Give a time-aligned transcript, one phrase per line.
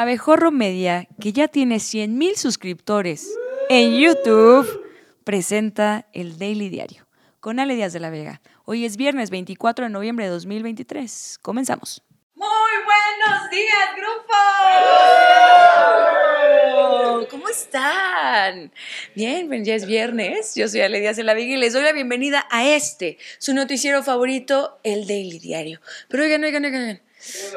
[0.00, 3.28] Abejorro Media, que ya tiene 100.000 suscriptores
[3.68, 4.66] en YouTube,
[5.24, 7.06] presenta el Daily Diario
[7.38, 8.40] con Ale Díaz de la Vega.
[8.64, 11.40] Hoy es viernes 24 de noviembre de 2023.
[11.42, 12.02] Comenzamos.
[12.34, 14.34] Muy buenos días, grupo.
[17.30, 18.72] ¿Cómo están?
[19.14, 20.54] Bien, pues ya es viernes.
[20.54, 23.52] Yo soy Ale Díaz de la Vega y les doy la bienvenida a este, su
[23.52, 25.82] noticiero favorito, el Daily Diario.
[26.08, 27.02] Pero oigan, oigan, oigan.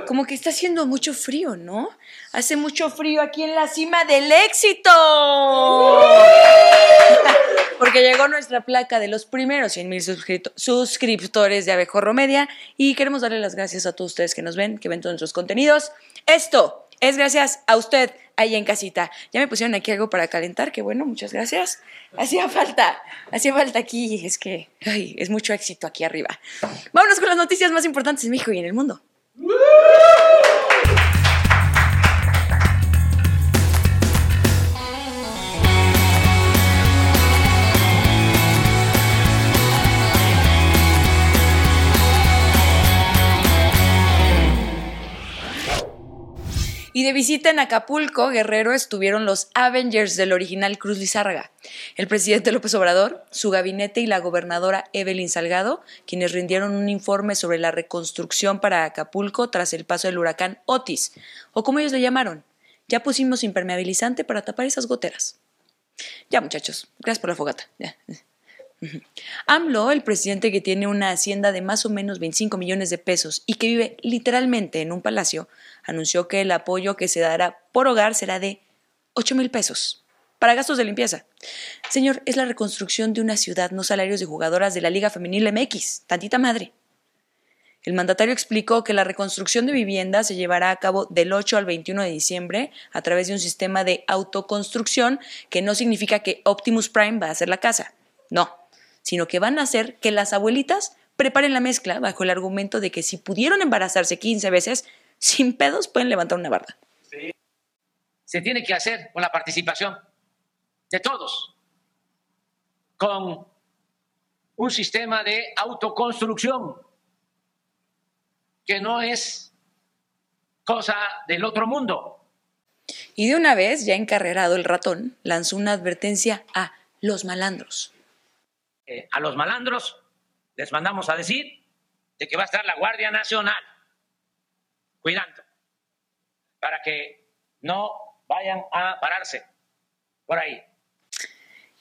[0.07, 1.89] Como que está haciendo mucho frío, ¿no?
[2.31, 4.89] Hace mucho frío aquí en la cima del éxito.
[7.79, 13.21] Porque llegó nuestra placa de los primeros 100 mil suscriptores de Abejorro Media y queremos
[13.21, 15.91] darle las gracias a todos ustedes que nos ven, que ven todos nuestros contenidos.
[16.25, 19.11] Esto es gracias a usted ahí en casita.
[19.31, 21.81] Ya me pusieron aquí algo para calentar, que bueno, muchas gracias.
[22.17, 23.01] Hacía falta,
[23.31, 26.39] hacía falta aquí, es que es mucho éxito aquí arriba.
[26.91, 29.01] Vámonos con las noticias más importantes en México y en el mundo.
[46.93, 51.51] Y de visita en Acapulco, Guerrero, estuvieron los Avengers del original Cruz Lizárraga,
[51.95, 57.33] el presidente López Obrador, su gabinete y la gobernadora Evelyn Salgado, quienes rindieron un informe
[57.33, 61.13] sobre la reconstrucción para Acapulco tras el paso del huracán Otis,
[61.51, 62.43] o como ellos le llamaron,
[62.87, 65.39] ya pusimos impermeabilizante para tapar esas goteras.
[66.29, 67.69] Ya, muchachos, gracias por la fogata.
[67.79, 67.95] Ya.
[69.47, 73.43] AMLO, el presidente que tiene una hacienda de más o menos 25 millones de pesos
[73.45, 75.47] y que vive literalmente en un palacio,
[75.83, 78.61] anunció que el apoyo que se dará por hogar será de
[79.13, 80.03] 8 mil pesos
[80.39, 81.25] para gastos de limpieza.
[81.89, 85.49] Señor, es la reconstrucción de una ciudad, no salarios de jugadoras de la Liga Femenil
[85.53, 86.73] MX, tantita madre.
[87.83, 91.65] El mandatario explicó que la reconstrucción de viviendas se llevará a cabo del 8 al
[91.65, 96.89] 21 de diciembre a través de un sistema de autoconstrucción que no significa que Optimus
[96.89, 97.93] Prime va a hacer la casa.
[98.29, 98.57] No,
[99.03, 102.89] sino que van a hacer que las abuelitas preparen la mezcla bajo el argumento de
[102.89, 104.85] que si pudieron embarazarse 15 veces,
[105.19, 106.77] sin pedos pueden levantar una barda.
[108.25, 109.95] Se tiene que hacer con la participación
[110.89, 111.55] de todos,
[112.97, 113.45] con
[114.55, 116.77] un sistema de autoconstrucción
[118.65, 119.53] que no es
[120.63, 120.95] cosa
[121.27, 122.25] del otro mundo.
[123.13, 127.92] Y de una vez, ya encarrerado el ratón, lanzó una advertencia a los malandros
[128.85, 130.03] eh, a los malandros
[130.55, 131.63] les mandamos a decir
[132.19, 133.63] de que va a estar la Guardia Nacional
[135.01, 135.43] cuidando
[136.59, 137.29] para que
[137.61, 137.91] no
[138.27, 139.45] vayan a pararse
[140.25, 140.63] por ahí.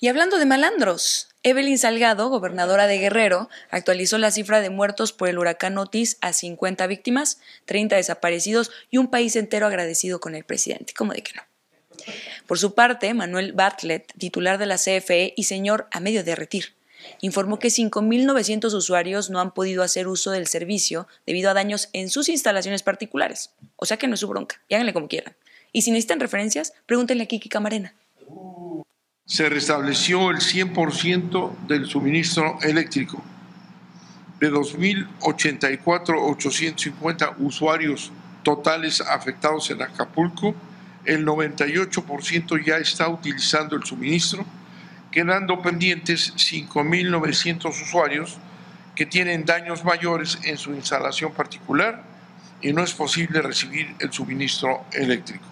[0.00, 5.28] Y hablando de malandros, Evelyn Salgado, gobernadora de Guerrero, actualizó la cifra de muertos por
[5.28, 10.42] el huracán Otis a 50 víctimas, 30 desaparecidos y un país entero agradecido con el
[10.42, 10.92] presidente.
[10.92, 11.42] ¿Cómo de que no?
[12.48, 16.74] Por su parte, Manuel Bartlett, titular de la CFE y señor a medio derretir,
[17.20, 22.10] informó que 5.900 usuarios no han podido hacer uso del servicio debido a daños en
[22.10, 23.50] sus instalaciones particulares.
[23.76, 25.34] O sea que no es su bronca, y háganle como quieran.
[25.72, 27.94] Y si necesitan referencias, pregúntenle a Kiki Camarena.
[29.24, 33.22] Se restableció el 100% del suministro eléctrico.
[34.40, 38.10] De 2.084.850 usuarios
[38.42, 40.54] totales afectados en Acapulco,
[41.04, 44.44] el 98% ya está utilizando el suministro
[45.12, 48.38] quedando pendientes 5.900 usuarios
[48.96, 52.02] que tienen daños mayores en su instalación particular
[52.60, 55.44] y no es posible recibir el suministro eléctrico.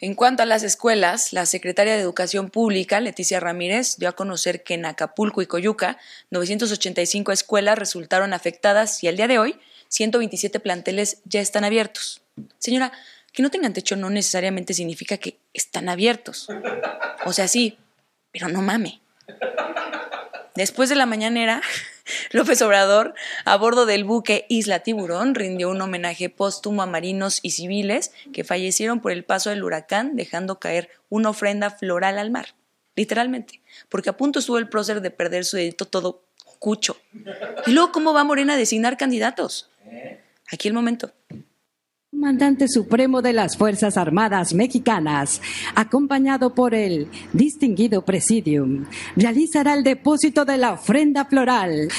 [0.00, 4.62] En cuanto a las escuelas, la secretaria de Educación Pública, Leticia Ramírez, dio a conocer
[4.62, 5.98] que en Acapulco y Coyuca,
[6.30, 9.58] 985 escuelas resultaron afectadas y al día de hoy,
[9.88, 12.22] 127 planteles ya están abiertos.
[12.58, 12.92] Señora,
[13.32, 16.48] que no tengan techo no necesariamente significa que están abiertos.
[17.24, 17.76] O sea, sí,
[18.32, 19.00] pero no mame.
[20.54, 21.62] Después de la mañanera,
[22.32, 27.50] López Obrador, a bordo del buque Isla Tiburón, rindió un homenaje póstumo a marinos y
[27.50, 32.54] civiles que fallecieron por el paso del huracán, dejando caer una ofrenda floral al mar.
[32.96, 36.24] Literalmente, porque a punto estuvo el prócer de perder su dedito todo
[36.58, 36.96] cucho.
[37.66, 39.70] Y luego, ¿cómo va Morena a designar candidatos?
[40.50, 41.12] Aquí el momento.
[42.18, 45.40] Comandante Supremo de las Fuerzas Armadas Mexicanas,
[45.76, 51.90] acompañado por el distinguido Presidium, realizará el depósito de la ofrenda floral.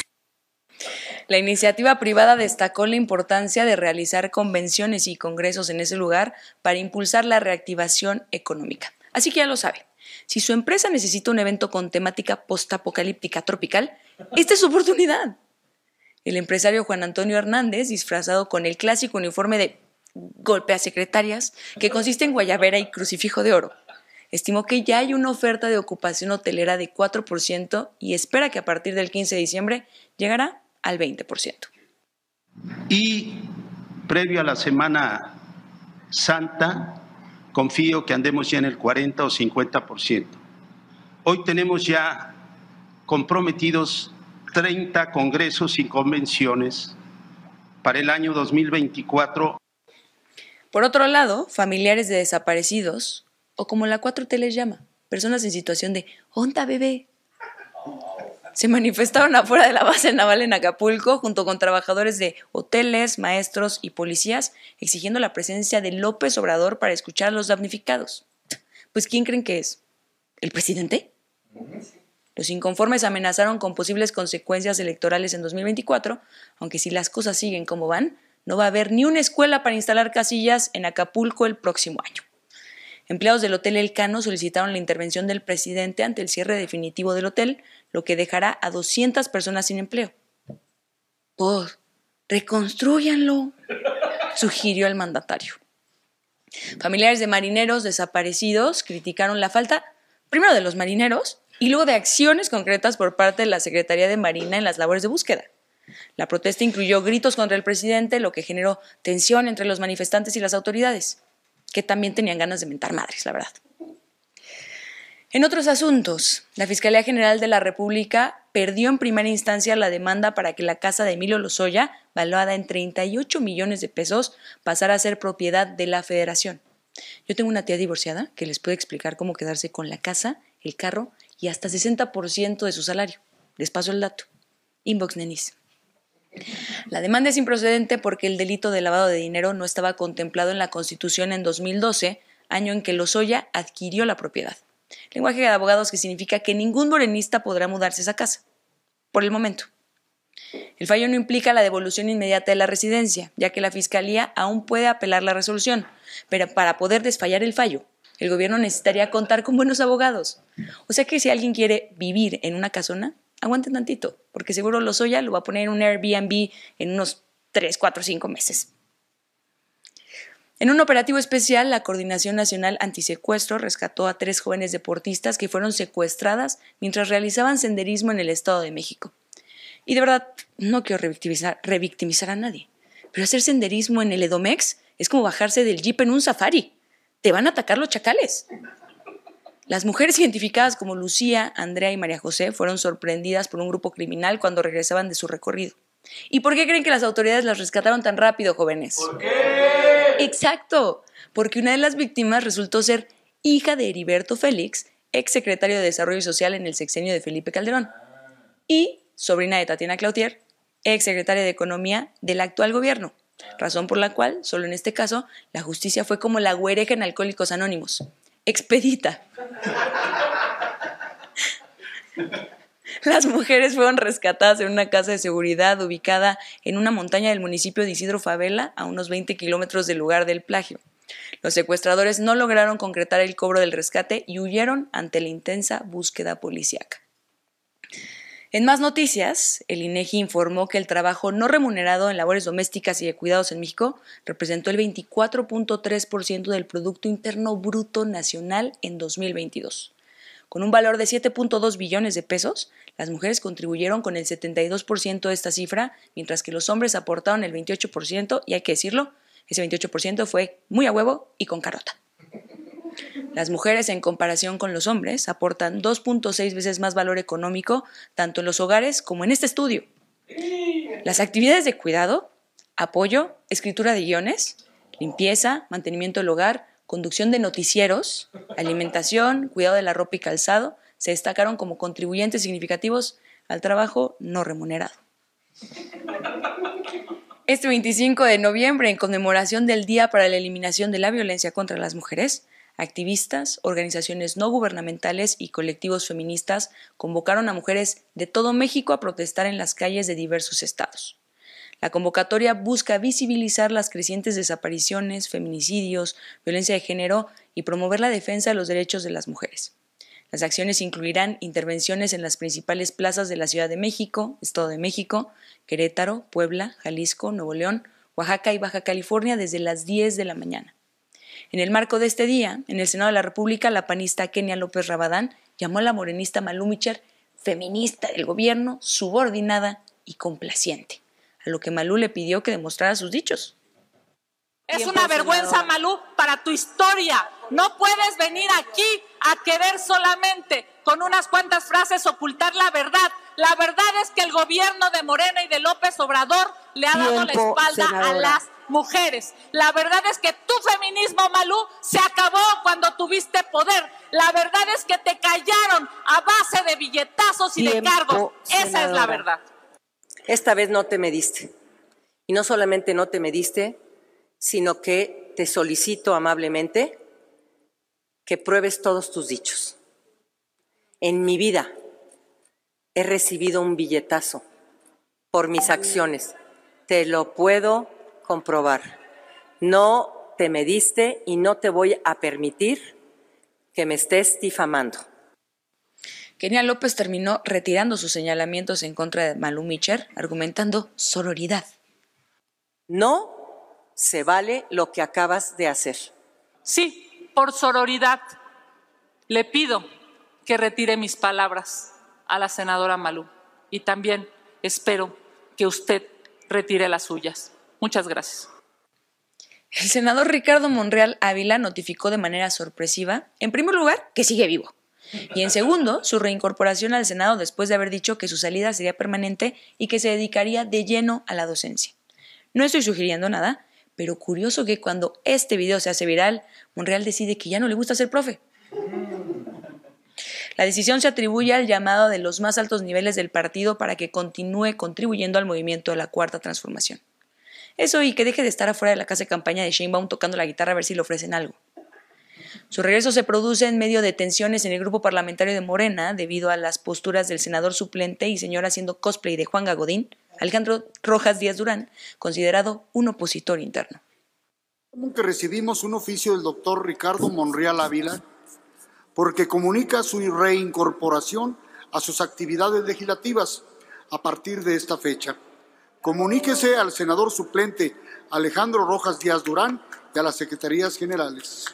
[1.30, 6.80] La iniciativa privada destacó la importancia de realizar convenciones y congresos en ese lugar para
[6.80, 8.92] impulsar la reactivación económica.
[9.14, 9.86] Así que ya lo sabe,
[10.26, 13.94] si su empresa necesita un evento con temática postapocalíptica tropical,
[14.36, 15.38] esta es su oportunidad.
[16.26, 21.90] El empresario Juan Antonio Hernández, disfrazado con el clásico uniforme de golpe a secretarias, que
[21.90, 23.72] consiste en guayabera y crucifijo de oro.
[24.32, 28.66] Estimó que ya hay una oferta de ocupación hotelera de 4% y espera que a
[28.66, 31.56] partir del 15 de diciembre llegará al 20%.
[32.90, 33.34] Y
[34.08, 35.36] previo a la Semana
[36.10, 37.02] Santa,
[37.52, 40.26] confío que andemos ya en el 40 o 50%.
[41.24, 42.34] Hoy tenemos ya
[43.06, 44.14] comprometidos
[44.54, 46.96] 30 congresos y convenciones
[47.84, 49.58] para el año 2024.
[50.72, 53.26] Por otro lado, familiares de desaparecidos,
[53.56, 57.08] o como la 4T les llama, personas en situación de onda bebé,
[58.54, 63.80] se manifestaron afuera de la base naval en Acapulco junto con trabajadores de hoteles, maestros
[63.82, 68.26] y policías, exigiendo la presencia de López Obrador para escuchar a los damnificados.
[68.92, 69.82] Pues ¿quién creen que es?
[70.42, 71.12] ¿El presidente?
[72.36, 76.20] Los inconformes amenazaron con posibles consecuencias electorales en 2024,
[76.58, 79.76] aunque si las cosas siguen como van, no va a haber ni una escuela para
[79.76, 82.24] instalar casillas en Acapulco el próximo año.
[83.08, 87.64] Empleados del Hotel Elcano solicitaron la intervención del presidente ante el cierre definitivo del hotel,
[87.92, 90.14] lo que dejará a 200 personas sin empleo.
[91.36, 91.80] Pues,
[92.28, 93.52] reconstruyanlo,
[94.36, 95.56] sugirió el mandatario.
[96.80, 99.86] Familiares de marineros desaparecidos criticaron la falta,
[100.30, 104.18] primero de los marineros, y luego de acciones concretas por parte de la Secretaría de
[104.18, 105.46] Marina en las labores de búsqueda.
[106.18, 110.40] La protesta incluyó gritos contra el presidente, lo que generó tensión entre los manifestantes y
[110.40, 111.20] las autoridades
[111.72, 113.54] que también tenían ganas de mentar madres, la verdad.
[115.32, 120.34] En otros asuntos, la Fiscalía General de la República perdió en primera instancia la demanda
[120.34, 124.34] para que la casa de Emilio Lozoya, valuada en 38 millones de pesos,
[124.64, 126.62] pasara a ser propiedad de la Federación.
[127.28, 130.76] Yo tengo una tía divorciada que les puede explicar cómo quedarse con la casa, el
[130.76, 133.20] carro y hasta 60% de su salario.
[133.56, 134.26] Les paso el dato.
[134.84, 135.59] Inbox Nenis.
[136.90, 140.60] La demanda es improcedente porque el delito de lavado de dinero no estaba contemplado en
[140.60, 144.58] la Constitución en 2012, año en que Lozoya adquirió la propiedad.
[145.12, 148.42] Lenguaje de abogados que significa que ningún morenista podrá mudarse a esa casa.
[149.12, 149.66] Por el momento.
[150.78, 154.66] El fallo no implica la devolución inmediata de la residencia, ya que la Fiscalía aún
[154.66, 155.86] puede apelar la resolución,
[156.30, 157.84] pero para poder desfallar el fallo,
[158.20, 160.42] el gobierno necesitaría contar con buenos abogados.
[160.88, 165.22] O sea que si alguien quiere vivir en una casona, aguanten tantito, porque seguro Lozoya
[165.22, 168.74] lo va a poner en un Airbnb en unos 3, 4, 5 meses.
[170.62, 175.72] En un operativo especial, la Coordinación Nacional Antisecuestro rescató a tres jóvenes deportistas que fueron
[175.72, 179.14] secuestradas mientras realizaban senderismo en el Estado de México.
[179.86, 180.28] Y de verdad,
[180.58, 182.68] no quiero revictimizar a nadie,
[183.14, 186.74] pero hacer senderismo en el Edomex es como bajarse del jeep en un safari.
[187.22, 188.48] Te van a atacar los chacales.
[189.70, 194.40] Las mujeres identificadas como Lucía, Andrea y María José fueron sorprendidas por un grupo criminal
[194.40, 195.76] cuando regresaban de su recorrido.
[196.32, 198.96] ¿Y por qué creen que las autoridades las rescataron tan rápido, jóvenes?
[198.96, 199.30] ¿Por qué?
[200.18, 203.10] Exacto, porque una de las víctimas resultó ser
[203.44, 207.92] hija de Heriberto Félix, ex secretario de Desarrollo Social en el sexenio de Felipe Calderón,
[208.68, 210.42] y sobrina de Tatiana Cloutier,
[210.84, 213.14] ex secretaria de Economía del actual gobierno,
[213.60, 217.04] razón por la cual, solo en este caso, la justicia fue como la güereja en
[217.04, 218.04] Alcohólicos Anónimos
[218.46, 219.24] expedita.
[223.04, 227.84] Las mujeres fueron rescatadas en una casa de seguridad ubicada en una montaña del municipio
[227.84, 230.80] de Isidro Favela, a unos 20 kilómetros del lugar del plagio.
[231.42, 236.40] Los secuestradores no lograron concretar el cobro del rescate y huyeron ante la intensa búsqueda
[236.40, 236.98] policíaca.
[238.52, 243.06] En más noticias, el INEGI informó que el trabajo no remunerado en labores domésticas y
[243.06, 249.94] de cuidados en México representó el 24.3% del Producto Interno Bruto Nacional en 2022.
[250.50, 255.34] Con un valor de 7.2 billones de pesos, las mujeres contribuyeron con el 72% de
[255.34, 259.12] esta cifra, mientras que los hombres aportaron el 28%, y hay que decirlo,
[259.48, 262.00] ese 28% fue muy a huevo y con carota.
[263.34, 267.84] Las mujeres, en comparación con los hombres, aportan 2.6 veces más valor económico
[268.16, 269.84] tanto en los hogares como en este estudio.
[271.04, 272.32] Las actividades de cuidado,
[272.76, 274.58] apoyo, escritura de guiones,
[275.00, 281.12] limpieza, mantenimiento del hogar, conducción de noticieros, alimentación, cuidado de la ropa y calzado, se
[281.12, 284.94] destacaron como contribuyentes significativos al trabajo no remunerado.
[287.48, 291.78] Este 25 de noviembre, en conmemoración del Día para la Eliminación de la Violencia contra
[291.78, 292.46] las Mujeres,
[292.80, 299.48] Activistas, organizaciones no gubernamentales y colectivos feministas convocaron a mujeres de todo México a protestar
[299.48, 301.20] en las calles de diversos estados.
[301.82, 308.52] La convocatoria busca visibilizar las crecientes desapariciones, feminicidios, violencia de género y promover la defensa
[308.52, 309.74] de los derechos de las mujeres.
[310.32, 314.78] Las acciones incluirán intervenciones en las principales plazas de la Ciudad de México, Estado de
[314.78, 315.34] México,
[315.66, 317.84] Querétaro, Puebla, Jalisco, Nuevo León,
[318.16, 320.76] Oaxaca y Baja California desde las 10 de la mañana.
[321.52, 324.56] En el marco de este día, en el Senado de la República, la panista Kenia
[324.56, 327.02] López Rabadán llamó a la morenista Malú Micher
[327.42, 331.02] feminista del gobierno, subordinada y complaciente,
[331.46, 333.56] a lo que Malú le pidió que demostrara sus dichos.
[334.68, 337.28] Es una vergüenza, Malú, para tu historia.
[337.50, 338.84] No puedes venir aquí
[339.22, 343.12] a querer solamente con unas cuantas frases ocultar la verdad.
[343.36, 347.26] La verdad es que el gobierno de Morena y de López Obrador le ha dado
[347.26, 349.34] la espalda a las mujeres.
[349.52, 353.84] La verdad es que tu feminismo, Malú, se acabó cuando tuviste poder.
[354.12, 358.32] La verdad es que te callaron a base de billetazos y de cargos.
[358.50, 359.40] Esa es la verdad.
[360.28, 361.54] Esta vez no te mediste.
[362.28, 363.80] Y no solamente no te mediste,
[364.38, 367.00] sino que te solicito amablemente
[368.26, 369.78] que pruebes todos tus dichos.
[371.02, 371.74] En mi vida
[372.94, 374.44] he recibido un billetazo
[375.32, 376.36] por mis acciones.
[376.86, 377.90] Te lo puedo
[378.30, 379.00] comprobar.
[379.60, 382.96] No te mediste y no te voy a permitir
[383.74, 385.00] que me estés difamando.
[386.38, 391.66] Kenia López terminó retirando sus señalamientos en contra de Malú Micher, argumentando sororidad.
[392.88, 393.36] No
[393.96, 395.98] se vale lo que acabas de hacer.
[396.62, 398.22] Sí, por sororidad.
[399.28, 399.84] Le pido
[400.46, 401.96] que retire mis palabras
[402.28, 403.28] a la senadora Malú
[403.72, 404.30] y también
[404.62, 405.18] espero
[405.58, 406.04] que usted
[406.48, 407.54] retire las suyas.
[407.80, 408.50] Muchas gracias.
[409.72, 414.74] El senador Ricardo Monreal Ávila notificó de manera sorpresiva, en primer lugar, que sigue vivo.
[415.36, 418.94] Y en segundo, su reincorporación al Senado después de haber dicho que su salida sería
[418.94, 421.94] permanente y que se dedicaría de lleno a la docencia.
[422.54, 426.44] No estoy sugiriendo nada, pero curioso que cuando este video se hace viral,
[426.76, 428.40] Monreal decide que ya no le gusta ser profe.
[430.58, 434.12] La decisión se atribuye al llamado de los más altos niveles del partido para que
[434.12, 437.00] continúe contribuyendo al movimiento de la Cuarta Transformación.
[437.80, 440.36] Eso y que deje de estar afuera de la casa de campaña de Sheinbaum tocando
[440.36, 441.56] la guitarra a ver si le ofrecen algo.
[442.68, 446.50] Su regreso se produce en medio de tensiones en el grupo parlamentario de Morena debido
[446.50, 451.40] a las posturas del senador suplente y señor haciendo cosplay de Juan Gagodín, Alejandro Rojas
[451.40, 454.02] Díaz Durán, considerado un opositor interno.
[455.16, 458.22] Que recibimos un oficio del doctor Ricardo Monreal Ávila
[459.14, 461.58] porque comunica su reincorporación
[461.94, 463.64] a sus actividades legislativas
[464.12, 465.38] a partir de esta fecha.
[466.02, 467.94] Comuníquese al senador suplente
[468.32, 469.82] Alejandro Rojas Díaz Durán
[470.16, 471.66] y a las secretarías generales.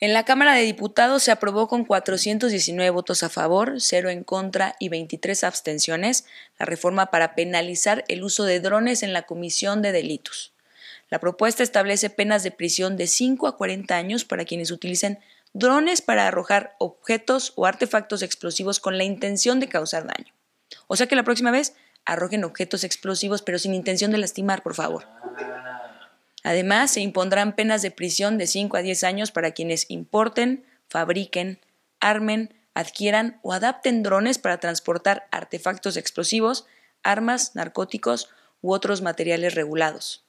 [0.00, 4.76] En la Cámara de Diputados se aprobó con 419 votos a favor, 0 en contra
[4.78, 6.24] y 23 abstenciones
[6.56, 10.52] la reforma para penalizar el uso de drones en la comisión de delitos.
[11.10, 15.18] La propuesta establece penas de prisión de 5 a 40 años para quienes utilicen
[15.52, 20.32] drones para arrojar objetos o artefactos explosivos con la intención de causar daño.
[20.86, 21.74] O sea que la próxima vez
[22.04, 25.06] arrojen objetos explosivos pero sin intención de lastimar, por favor.
[26.44, 31.60] Además, se impondrán penas de prisión de 5 a 10 años para quienes importen, fabriquen,
[32.00, 36.66] armen, adquieran o adapten drones para transportar artefactos explosivos,
[37.02, 38.30] armas, narcóticos
[38.62, 40.24] u otros materiales regulados.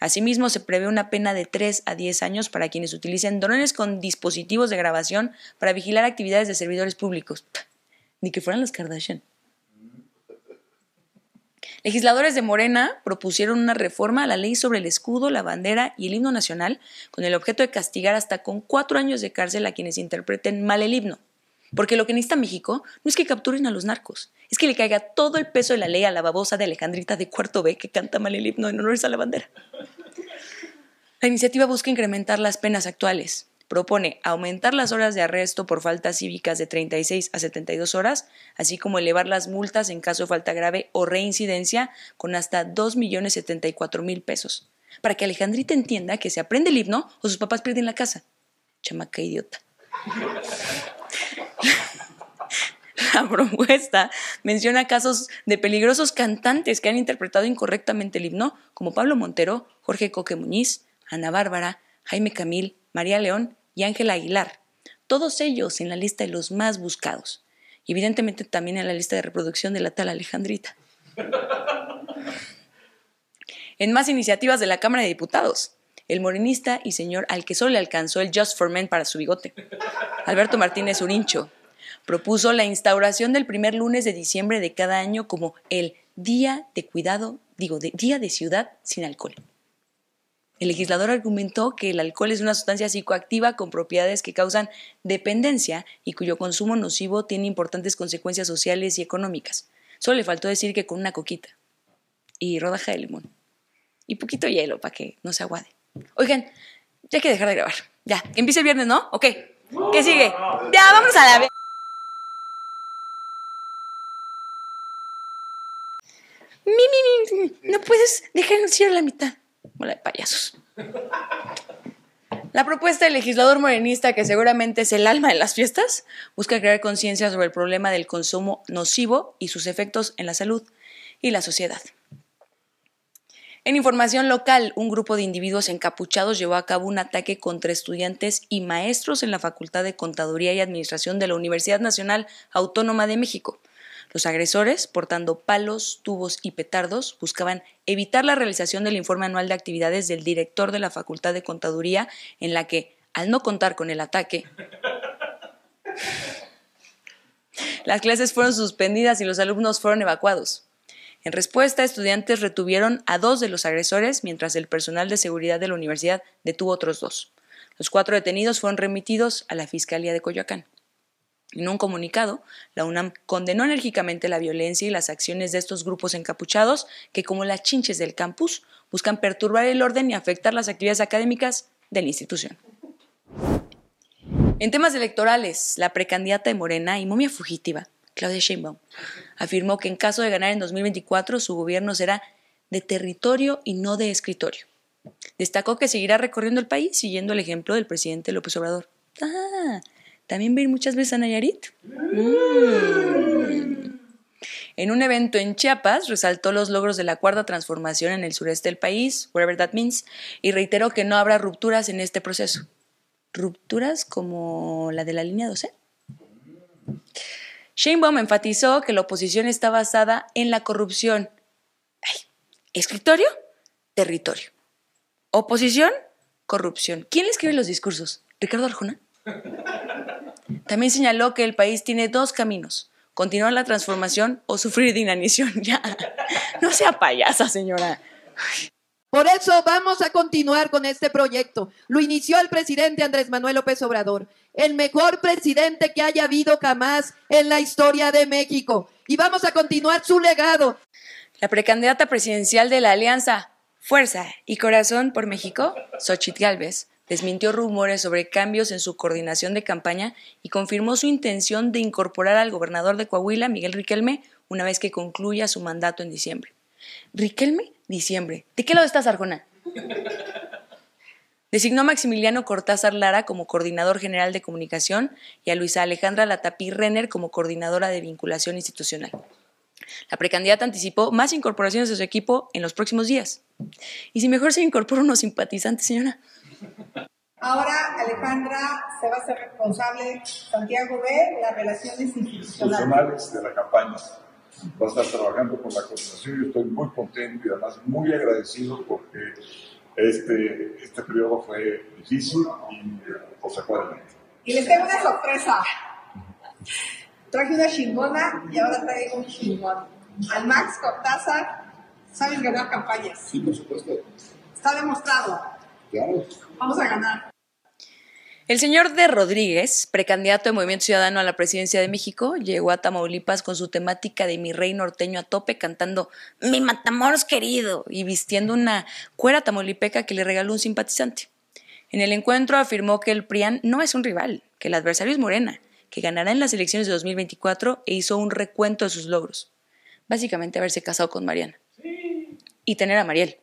[0.00, 4.00] Asimismo, se prevé una pena de 3 a 10 años para quienes utilicen drones con
[4.00, 7.44] dispositivos de grabación para vigilar actividades de servidores públicos.
[8.20, 9.22] Ni que fueran las Kardashian.
[11.84, 16.08] Legisladores de Morena propusieron una reforma a la ley sobre el escudo, la bandera y
[16.08, 16.80] el himno nacional
[17.10, 20.82] con el objeto de castigar hasta con cuatro años de cárcel a quienes interpreten mal
[20.82, 21.18] el himno.
[21.76, 24.74] Porque lo que necesita México no es que capturen a los narcos, es que le
[24.74, 27.76] caiga todo el peso de la ley a la babosa de Alejandrita de Cuarto B
[27.76, 29.48] que canta mal el himno en honores a la bandera.
[31.20, 36.18] La iniciativa busca incrementar las penas actuales, propone aumentar las horas de arresto por faltas
[36.18, 40.54] cívicas de 36 a 72 horas, así como elevar las multas en caso de falta
[40.54, 44.68] grave o reincidencia con hasta 2.074.000 pesos,
[45.02, 48.24] para que Alejandrita entienda que se aprende el himno o sus papás pierden la casa.
[48.82, 49.60] Chamaca idiota.
[53.14, 54.10] La propuesta
[54.42, 60.10] menciona casos de peligrosos cantantes que han interpretado incorrectamente el himno, como Pablo Montero, Jorge
[60.10, 64.58] Coque Muñiz, Ana Bárbara, Jaime Camil, María León y Ángela Aguilar,
[65.06, 67.44] todos ellos en la lista de los más buscados,
[67.86, 70.76] evidentemente también en la lista de reproducción de la tal Alejandrita.
[73.78, 75.76] En más iniciativas de la Cámara de Diputados,
[76.08, 79.16] el morenista y señor al que solo le alcanzó el Just for Men para su
[79.16, 79.54] bigote,
[80.26, 81.48] Alberto Martínez Urincho,
[82.04, 86.84] propuso la instauración del primer lunes de diciembre de cada año como el Día de
[86.84, 89.36] Cuidado, digo, de Día de Ciudad sin Alcohol.
[90.58, 94.68] El legislador argumentó que el alcohol es una sustancia psicoactiva con propiedades que causan
[95.04, 99.68] dependencia y cuyo consumo nocivo tiene importantes consecuencias sociales y económicas.
[99.98, 101.48] Solo le faltó decir que con una coquita
[102.38, 103.32] y rodaja de limón.
[104.06, 105.66] y poquito hielo para que no se aguade.
[106.14, 106.46] Oigan,
[107.10, 107.74] ya hay que dejar de grabar.
[108.04, 109.08] Ya, empieza el viernes, ¿no?
[109.12, 109.26] Ok.
[109.92, 110.32] ¿Qué sigue?
[110.72, 111.48] Ya, vamos a la...
[116.64, 119.34] Mi, mi, mi, no puedes dejar el cielo a la mitad.
[119.78, 120.54] Hola de payasos.
[122.52, 126.04] La propuesta del legislador morenista, que seguramente es el alma de las fiestas,
[126.34, 130.62] busca crear conciencia sobre el problema del consumo nocivo y sus efectos en la salud
[131.20, 131.80] y la sociedad.
[133.64, 138.42] En información local, un grupo de individuos encapuchados llevó a cabo un ataque contra estudiantes
[138.48, 143.18] y maestros en la Facultad de Contaduría y Administración de la Universidad Nacional Autónoma de
[143.18, 143.60] México.
[144.12, 149.54] Los agresores, portando palos, tubos y petardos, buscaban evitar la realización del informe anual de
[149.54, 152.08] actividades del director de la Facultad de Contaduría,
[152.40, 154.44] en la que, al no contar con el ataque,
[157.84, 160.64] las clases fueron suspendidas y los alumnos fueron evacuados.
[161.24, 165.68] En respuesta, estudiantes retuvieron a dos de los agresores, mientras el personal de seguridad de
[165.68, 167.32] la universidad detuvo otros dos.
[167.76, 170.64] Los cuatro detenidos fueron remitidos a la Fiscalía de Coyoacán.
[171.52, 172.42] En un comunicado,
[172.74, 177.44] la UNAM condenó enérgicamente la violencia y las acciones de estos grupos encapuchados que, como
[177.44, 182.08] las chinches del campus, buscan perturbar el orden y afectar las actividades académicas de la
[182.08, 182.58] institución.
[184.60, 188.76] En temas electorales, la precandidata de Morena y momia fugitiva, Claudia Sheinbaum,
[189.36, 192.22] afirmó que en caso de ganar en 2024 su gobierno será
[192.68, 194.66] de territorio y no de escritorio.
[195.38, 198.88] Destacó que seguirá recorriendo el país siguiendo el ejemplo del presidente López Obrador.
[199.22, 199.80] Ah,
[200.28, 201.66] ¿También va muchas veces a Nayarit?
[201.82, 203.98] Mm.
[204.76, 208.68] En un evento en Chiapas resaltó los logros de la cuarta transformación en el sureste
[208.68, 210.04] del país, whatever that means,
[210.40, 212.68] y reiteró que no habrá rupturas en este proceso.
[213.32, 215.74] ¿Rupturas como la de la línea 12?
[217.74, 221.30] Sheinbaum enfatizó que la oposición está basada en la corrupción.
[222.72, 223.26] ¿Escritorio?
[223.94, 224.50] Territorio.
[225.30, 225.90] Oposición,
[226.46, 227.06] corrupción.
[227.10, 228.22] ¿Quién le escribe los discursos?
[228.40, 229.00] ¿Ricardo Arjona?
[230.66, 235.52] También señaló que el país tiene dos caminos, continuar la transformación o sufrir de inanición.
[235.62, 235.82] Ya,
[236.60, 238.00] no sea payasa, señora.
[239.10, 241.70] Por eso vamos a continuar con este proyecto.
[241.88, 247.14] Lo inició el presidente Andrés Manuel López Obrador, el mejor presidente que haya habido jamás
[247.30, 248.90] en la historia de México.
[249.06, 250.78] Y vamos a continuar su legado.
[251.40, 258.02] La precandidata presidencial de la Alianza Fuerza y Corazón por México, Xochitl Gálvez, desmintió rumores
[258.02, 262.96] sobre cambios en su coordinación de campaña y confirmó su intención de incorporar al gobernador
[262.96, 266.52] de Coahuila, Miguel Riquelme, una vez que concluya su mandato en diciembre.
[267.14, 267.72] ¿Riquelme?
[267.88, 268.44] Diciembre.
[268.56, 269.46] ¿De qué lado estás, Arjona?
[271.50, 275.12] Designó a Maximiliano Cortázar Lara como coordinador general de comunicación
[275.44, 279.10] y a Luisa Alejandra Latapí Renner como coordinadora de vinculación institucional.
[280.10, 283.40] La precandidata anticipó más incorporaciones de su equipo en los próximos días.
[284.12, 286.18] ¿Y si mejor se incorpora unos simpatizantes, señora?
[287.40, 288.58] Ahora Alejandra
[289.00, 293.96] se va a ser responsable, Santiago de las relaciones institucionales de la campaña.
[294.80, 298.84] Va a estar trabajando con la coordinación y estoy muy contento y además muy agradecido
[298.86, 299.34] porque
[299.94, 302.40] este, este periodo fue difícil
[302.70, 303.00] y
[303.40, 304.12] pues sacó adelante.
[304.44, 305.62] Y les tengo una sorpresa.
[307.30, 309.84] Traje una chingona y ahora traigo un chingón.
[310.34, 311.64] Al Max Cortázar,
[312.10, 313.20] sabes ganar campañas.
[313.20, 313.92] Sí, por supuesto.
[314.54, 315.40] Está demostrado.
[316.58, 317.30] Vamos a ganar.
[318.48, 322.78] El señor de Rodríguez, precandidato de Movimiento Ciudadano a la presidencia de México, llegó a
[322.78, 326.08] Tamaulipas con su temática de mi rey norteño a tope, cantando
[326.40, 331.28] Mi Matamoros querido y vistiendo una cuera tamaulipeca que le regaló un simpatizante.
[331.90, 335.18] En el encuentro afirmó que el PRIAN no es un rival, que el adversario es
[335.18, 339.52] Morena, que ganará en las elecciones de 2024 e hizo un recuento de sus logros.
[340.08, 341.60] Básicamente haberse casado con Mariana.
[342.64, 343.38] Y tener a Mariel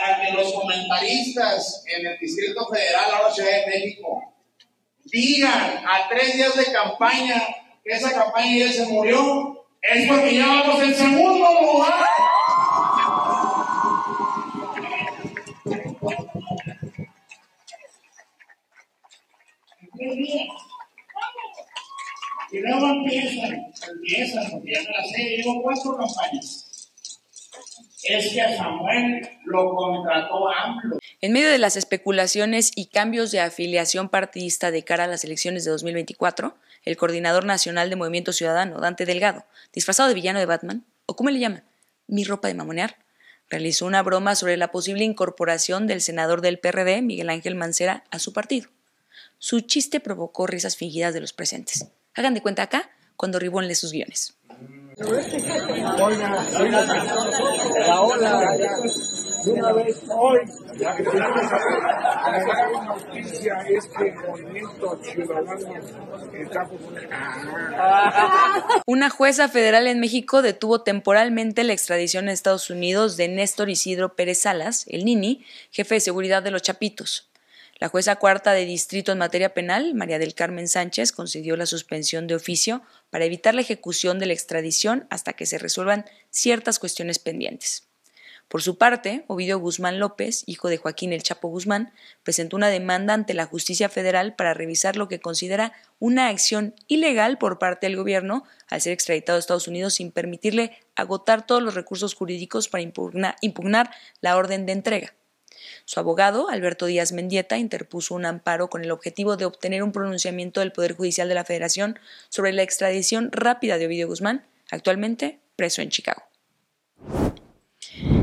[0.00, 4.34] para que los comentaristas en el Distrito Federal, ahora Ciudad de México,
[5.04, 7.42] digan a tres días de campaña
[7.84, 12.06] que esa campaña ya se murió, es porque ya vamos en segundo lugar.
[22.52, 26.69] Y luego empiezan, empiezan, porque ya me la sé, llevo cuatro campañas
[28.04, 30.98] es que a Samuel lo contrató AMLO.
[31.20, 35.64] En medio de las especulaciones y cambios de afiliación partidista de cara a las elecciones
[35.64, 40.84] de 2024, el coordinador nacional de Movimiento Ciudadano, Dante Delgado, disfrazado de villano de Batman,
[41.06, 41.64] o cómo le llama,
[42.06, 42.96] mi ropa de mamonear,
[43.48, 48.18] realizó una broma sobre la posible incorporación del senador del PRD, Miguel Ángel Mancera, a
[48.18, 48.70] su partido.
[49.38, 51.86] Su chiste provocó risas fingidas de los presentes.
[52.14, 54.34] Hagan de cuenta acá cuando Ribón lee sus guiones.
[55.00, 56.46] Una
[68.86, 74.14] Una jueza federal en México detuvo temporalmente la extradición a Estados Unidos de Néstor Isidro
[74.14, 77.29] Pérez Salas, el Nini, jefe de seguridad de los Chapitos.
[77.80, 82.26] La jueza cuarta de distrito en materia penal, María del Carmen Sánchez, concedió la suspensión
[82.26, 87.18] de oficio para evitar la ejecución de la extradición hasta que se resuelvan ciertas cuestiones
[87.18, 87.88] pendientes.
[88.48, 93.14] Por su parte, Ovidio Guzmán López, hijo de Joaquín El Chapo Guzmán, presentó una demanda
[93.14, 97.96] ante la justicia federal para revisar lo que considera una acción ilegal por parte del
[97.96, 102.82] gobierno al ser extraditado a Estados Unidos sin permitirle agotar todos los recursos jurídicos para
[102.82, 103.90] impugnar,
[104.20, 105.14] la orden de entrega.
[105.90, 110.60] Su abogado, Alberto Díaz Mendieta, interpuso un amparo con el objetivo de obtener un pronunciamiento
[110.60, 111.98] del Poder Judicial de la Federación
[112.28, 116.22] sobre la extradición rápida de Ovidio Guzmán, actualmente preso en Chicago.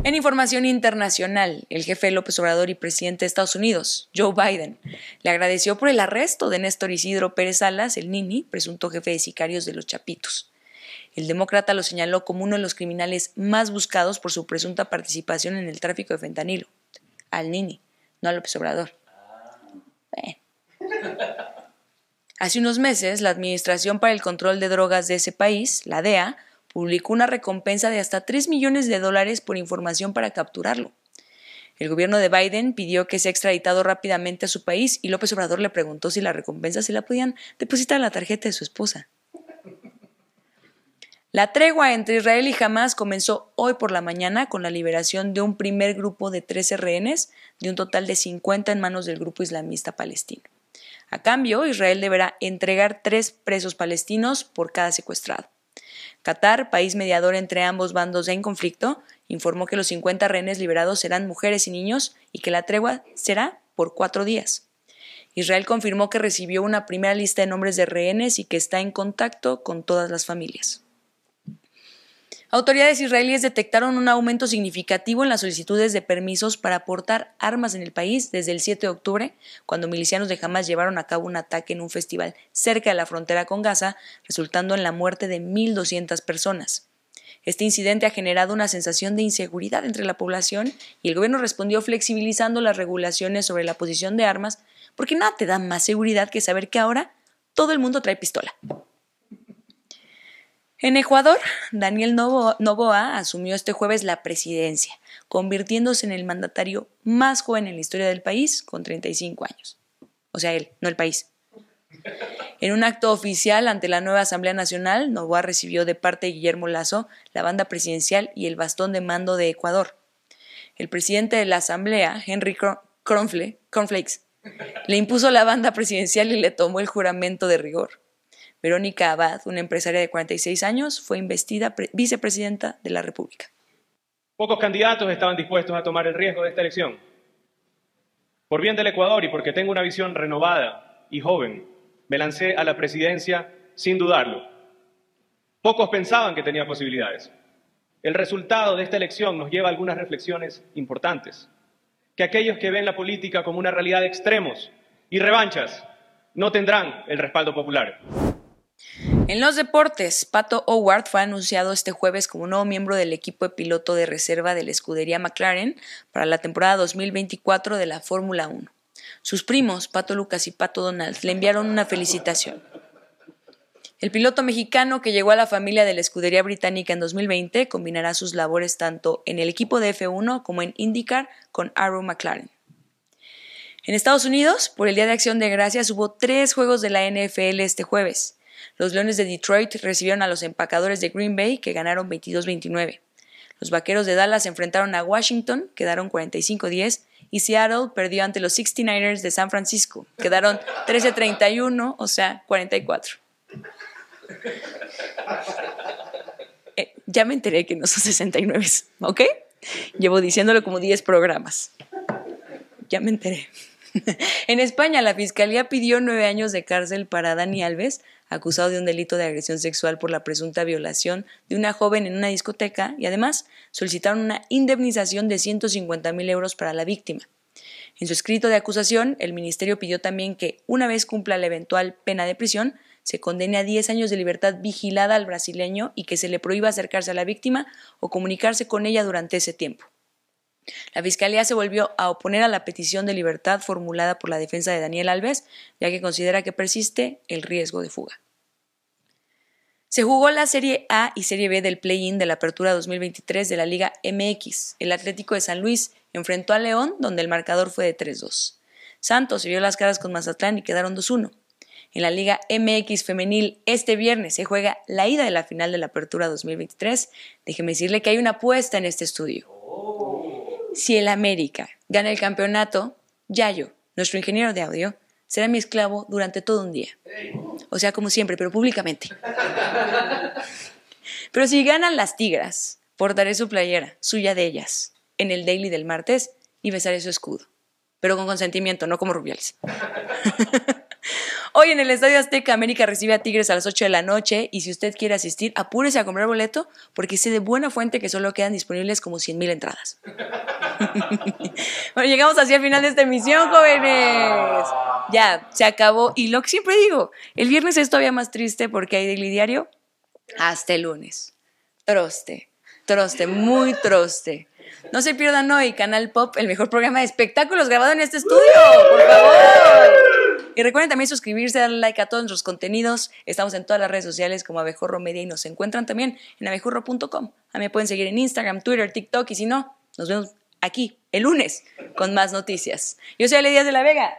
[0.06, 4.80] En información internacional, el jefe López Obrador y presidente de Estados Unidos, Joe Biden,
[5.24, 9.20] le agradeció por el arresto de Néstor Isidro Pérez Salas, el Nini, presunto jefe de
[9.20, 10.54] sicarios de los Chapitos.
[11.18, 15.58] El demócrata lo señaló como uno de los criminales más buscados por su presunta participación
[15.58, 16.70] en el tráfico de fentanilo.
[17.32, 17.82] Al Nini,
[18.22, 18.92] no a López Obrador.
[22.40, 26.38] Hace unos meses, la Administración para el Control de Drogas de ese país, la DEA,
[26.72, 30.92] publicó una recompensa de hasta 3 millones de dólares por información para capturarlo.
[31.80, 35.60] El gobierno de Biden pidió que sea extraditado rápidamente a su país y López Obrador
[35.60, 39.10] le preguntó si la recompensa se la podían depositar en la tarjeta de su esposa.
[41.38, 45.41] La tregua entre Israel y Hamas comenzó hoy por la mañana con la liberación de
[45.41, 49.43] un primer grupo de 13 rehenes, de un total de 50 en manos del grupo
[49.43, 50.41] islamista palestino.
[51.12, 55.47] A cambio, Israel deberá entregar tres presos palestinos por cada secuestrado.
[56.23, 61.28] Qatar, país mediador entre ambos bandos en conflicto, informó que los 50 rehenes liberados serán
[61.28, 64.69] mujeres y niños y que la tregua será por cuatro días.
[65.36, 68.89] Israel confirmó que recibió una primera lista de nombres de rehenes y que está en
[68.89, 70.82] contacto con todas las familias.
[72.50, 77.82] Autoridades israelíes detectaron un aumento significativo en las solicitudes de permisos para aportar armas en
[77.82, 79.34] el país desde el 7 de octubre,
[79.66, 83.06] cuando milicianos de Hamas llevaron a cabo un ataque en un festival cerca de la
[83.06, 86.88] frontera con Gaza, resultando en la muerte de 1.200 personas.
[87.44, 91.82] Este incidente ha generado una sensación de inseguridad entre la población y el gobierno respondió
[91.82, 94.60] flexibilizando las regulaciones sobre la posición de armas,
[94.96, 97.12] porque nada te da más seguridad que saber que ahora
[97.54, 98.54] todo el mundo trae pistola.
[100.80, 101.40] En Ecuador,
[101.72, 104.94] Daniel Novoa asumió este jueves la presidencia,
[105.28, 109.80] convirtiéndose en el mandatario más joven en la historia del país, con 35 años.
[110.34, 111.32] O sea, él, no el país.
[112.62, 116.68] En un acto oficial ante la nueva Asamblea Nacional, Novoa recibió de parte de Guillermo
[116.68, 119.98] Lazo la banda presidencial y el bastón de mando de Ecuador.
[120.76, 122.56] El presidente de la Asamblea, Henry
[123.04, 124.22] Cornflakes,
[124.86, 128.00] le impuso la banda presidencial y le tomó el juramento de rigor.
[128.62, 133.46] Verónica Abad, una empresaria de 46 años, fue investida vicepresidenta de la República.
[134.36, 136.98] Pocos candidatos estaban dispuestos a tomar el riesgo de esta elección.
[138.48, 141.67] Por bien del Ecuador y porque tengo una visión renovada y joven,
[142.08, 144.48] me lancé a la presidencia sin dudarlo.
[145.62, 147.32] Pocos pensaban que tenía posibilidades.
[148.02, 151.50] El resultado de esta elección nos lleva a algunas reflexiones importantes.
[152.15, 154.72] Que aquellos que ven la política como una realidad de extremos
[155.10, 155.86] y revanchas
[156.34, 158.00] no tendrán el respaldo popular.
[159.28, 163.56] En los deportes, Pato Howard fue anunciado este jueves como nuevo miembro del equipo de
[163.56, 165.80] piloto de reserva de la escudería McLaren
[166.12, 168.72] para la temporada 2024 de la Fórmula 1.
[169.22, 172.63] Sus primos, Pato Lucas y Pato Donald, le enviaron una felicitación.
[174.00, 178.13] El piloto mexicano que llegó a la familia de la escudería británica en 2020 combinará
[178.13, 182.52] sus labores tanto en el equipo de F1 como en IndyCar con Arrow McLaren.
[183.86, 187.10] En Estados Unidos, por el Día de Acción de Gracias, hubo tres juegos de la
[187.10, 188.37] NFL este jueves.
[188.78, 193.00] Los Leones de Detroit recibieron a los empacadores de Green Bay, que ganaron 22-29.
[193.60, 199.22] Los Vaqueros de Dallas enfrentaron a Washington, quedaron 45-10, y Seattle perdió ante los 69ers
[199.22, 203.17] de San Francisco, quedaron 13-31, o sea, 44.
[206.76, 208.65] Eh, ya me enteré que no son 69,
[209.00, 209.22] ¿ok?
[209.98, 211.72] Llevo diciéndolo como 10 programas.
[212.89, 213.50] Ya me enteré.
[214.48, 218.86] en España, la Fiscalía pidió nueve años de cárcel para Dani Alves, acusado de un
[218.86, 223.06] delito de agresión sexual por la presunta violación de una joven en una discoteca y
[223.06, 227.28] además solicitaron una indemnización de 150 mil euros para la víctima.
[228.00, 231.96] En su escrito de acusación, el Ministerio pidió también que, una vez cumpla la eventual
[232.04, 236.18] pena de prisión, se condene a 10 años de libertad vigilada al brasileño y que
[236.18, 237.66] se le prohíba acercarse a la víctima
[238.00, 239.86] o comunicarse con ella durante ese tiempo.
[240.94, 244.72] La Fiscalía se volvió a oponer a la petición de libertad formulada por la defensa
[244.72, 245.46] de Daniel Alves,
[245.80, 248.20] ya que considera que persiste el riesgo de fuga.
[249.90, 253.58] Se jugó la Serie A y Serie B del play-in de la Apertura 2023 de
[253.58, 254.76] la Liga MX.
[254.80, 258.56] El Atlético de San Luis enfrentó a León, donde el marcador fue de 3-2.
[259.00, 261.32] Santos se vio las caras con Mazatlán y quedaron 2-1.
[261.94, 265.78] En la Liga MX femenil este viernes se juega la ida de la final de
[265.78, 267.10] la Apertura 2023.
[267.46, 269.57] Déjeme decirle que hay una apuesta en este estudio.
[270.78, 272.96] Si el América gana el campeonato,
[273.30, 276.90] Yayo, nuestro ingeniero de audio, será mi esclavo durante todo un día.
[277.72, 279.10] O sea, como siempre, pero públicamente.
[281.32, 285.84] Pero si ganan las tigras, portaré su playera, suya de ellas, en el daily del
[285.84, 287.48] martes y besaré su escudo.
[288.00, 289.56] Pero con consentimiento, no como Rubiales.
[291.60, 294.48] Hoy en el Estadio Azteca, América recibe a Tigres a las 8 de la noche
[294.52, 298.10] y si usted quiere asistir, apúrese a comprar boleto porque sé de buena fuente que
[298.10, 299.98] solo quedan disponibles como 100 mil entradas.
[301.96, 304.67] bueno, llegamos así al final de esta emisión, jóvenes.
[305.12, 306.13] Ya, se acabó.
[306.15, 309.67] Y lo que siempre digo, el viernes es todavía más triste porque hay daily diario
[310.38, 311.34] hasta el lunes.
[311.86, 312.52] Troste,
[312.86, 314.48] troste, muy troste.
[314.93, 318.43] No se pierdan hoy Canal Pop, el mejor programa de espectáculos grabado en este estudio,
[318.91, 320.07] por favor.
[320.58, 323.12] Y recuerden también suscribirse, darle like a todos nuestros contenidos.
[323.28, 327.32] Estamos en todas las redes sociales como Abejorro Media y nos encuentran también en abejorro.com.
[327.54, 330.98] A mí me pueden seguir en Instagram, Twitter, TikTok y si no, nos vemos aquí
[331.12, 331.63] el lunes
[331.96, 332.98] con más noticias.
[333.20, 334.17] Yo soy Ale Díaz de la Vega.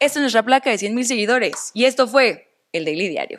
[0.00, 3.38] Esta es nuestra placa de 100 mil seguidores y esto fue el Daily Diario.